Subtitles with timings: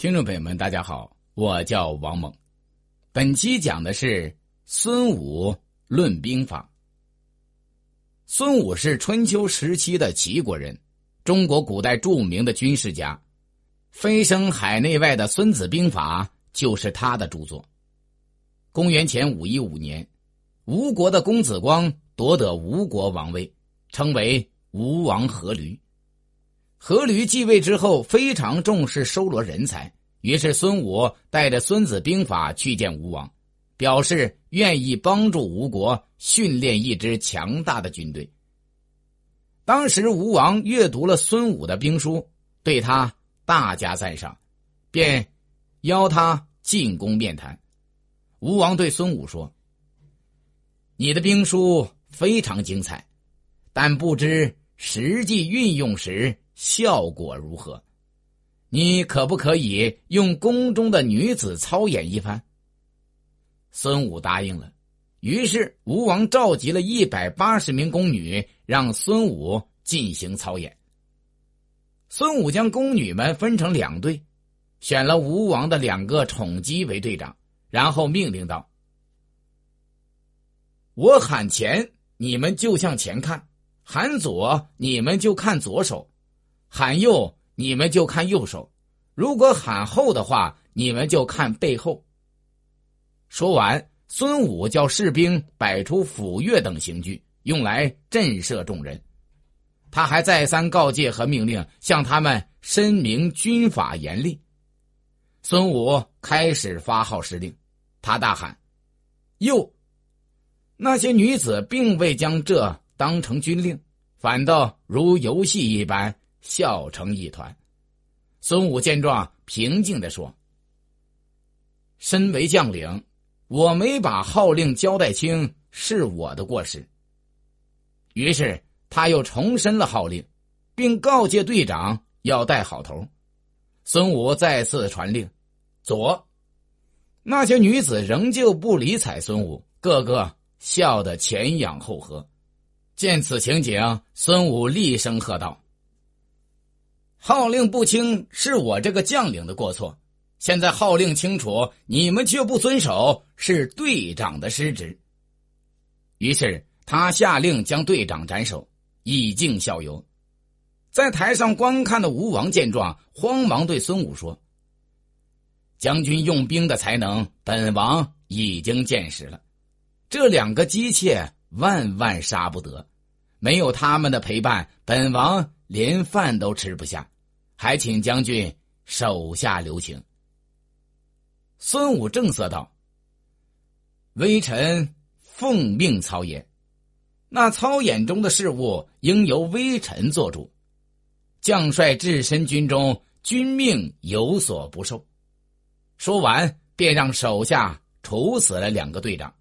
[0.00, 2.32] 听众朋友们，大家好，我叫王猛。
[3.12, 4.34] 本期讲的是
[4.64, 5.54] 孙武
[5.88, 6.66] 论兵法。
[8.24, 10.74] 孙武是春秋时期的齐国人，
[11.22, 13.14] 中国古代著名的军事家，
[13.90, 16.24] 《飞升海内外的孙子兵法》
[16.54, 17.62] 就是他的著作。
[18.72, 20.08] 公元前五一五年，
[20.64, 23.52] 吴国的公子光夺得吴国王位，
[23.90, 25.78] 称为吴王阖闾。
[26.82, 29.92] 阖闾继位之后，非常重视收罗人才，
[30.22, 33.30] 于是孙武带着《孙子兵法》去见吴王，
[33.76, 38.28] 表示愿意帮助吴国训练一支强大的军队。
[39.66, 42.26] 当时吴王阅读了孙武的兵书，
[42.62, 44.38] 对他大加赞赏，
[44.90, 45.28] 便
[45.82, 47.60] 邀他进宫面谈。
[48.38, 49.52] 吴王对孙武说
[50.96, 53.06] ：“你的兵书非常精彩，
[53.74, 57.82] 但不知实际运用时。”效果如何？
[58.68, 62.42] 你可不可以用宫中的女子操演一番？
[63.70, 64.70] 孙武答应了。
[65.20, 70.76] 于是吴王召集了一百八十名宫女，让孙武进行操演。
[72.10, 74.22] 孙武将宫女们分成两队，
[74.80, 77.34] 选了吴王的两个宠姬为队长，
[77.70, 78.68] 然后命令道
[80.92, 83.40] ：“我喊前，你们就向前看；
[83.82, 86.06] 喊左，你们就看左手。”
[86.72, 88.70] 喊右，你们就看右手；
[89.14, 92.02] 如果喊后的话，你们就看背后。
[93.28, 98.98] 说完，孙武叫士兵摆出斧钺等刑具，用来震慑众人。
[99.90, 104.40] 他还再三告诫和命令，向他们申明军法严厉。
[105.42, 107.52] 孙武开始发号施令，
[108.00, 108.56] 他大喊
[109.38, 109.72] ：“右！”
[110.78, 113.78] 那些女子并未将这当成军令，
[114.18, 116.14] 反倒如游戏一般。
[116.40, 117.54] 笑成一团。
[118.40, 120.34] 孙武见状，平静的说
[121.98, 123.04] ：“身为将领，
[123.48, 126.86] 我没把号令交代清，是我的过失。”
[128.14, 130.24] 于是他又重申了号令，
[130.74, 133.06] 并告诫队长要带好头。
[133.84, 135.28] 孙武再次传令
[135.82, 136.26] ：“左！”
[137.22, 142.26] 那些女子仍旧不理睬孙武，个个笑得前仰后合。
[142.96, 145.59] 见此情景，孙武厉声喝道。
[147.22, 149.96] 号令不清是我这个将领的过错，
[150.38, 154.98] 现在号令清楚，你们却不遵守，是队长的失职。
[156.16, 158.66] 于是他下令将队长斩首，
[159.02, 160.02] 以儆效尤。
[160.90, 164.40] 在台上观看的吴王见状，慌忙对孙武说
[165.76, 169.42] ：“将军用兵的才能，本王已经见识了。
[170.08, 172.88] 这两个姬妾万万杀不得，
[173.38, 177.08] 没有他们的陪伴，本王。”连饭都吃不下，
[177.54, 178.52] 还请将军
[178.86, 180.02] 手下留情。
[181.60, 182.68] 孙武正色道
[184.14, 186.44] ：“微臣奉命操演，
[187.28, 190.50] 那操演中的事务应由微臣做主。
[191.40, 195.06] 将帅置身军中，军命有所不受。”
[195.98, 199.32] 说完，便让手下处死了两个队长。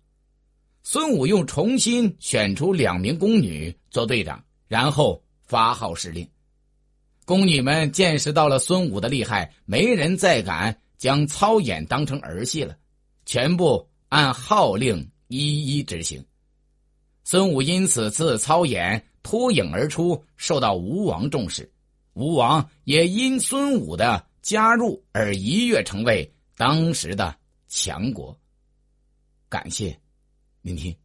[0.83, 5.19] 孙武又重新选出两名宫女做队长，然后。
[5.49, 6.29] 发号施令，
[7.25, 12.77] 宫女们见识到了孙武的厉害，没人再敢将操演当成儿戏了，
[13.25, 16.23] 全部按号令一一执行。
[17.23, 21.71] 孙武因此次操演脱颖而出，受到吴王重视，
[22.13, 27.35] 吴王也因孙武的加入而一跃成为当时的
[27.67, 28.37] 强国。
[29.49, 29.99] 感谢
[30.61, 30.95] 聆听。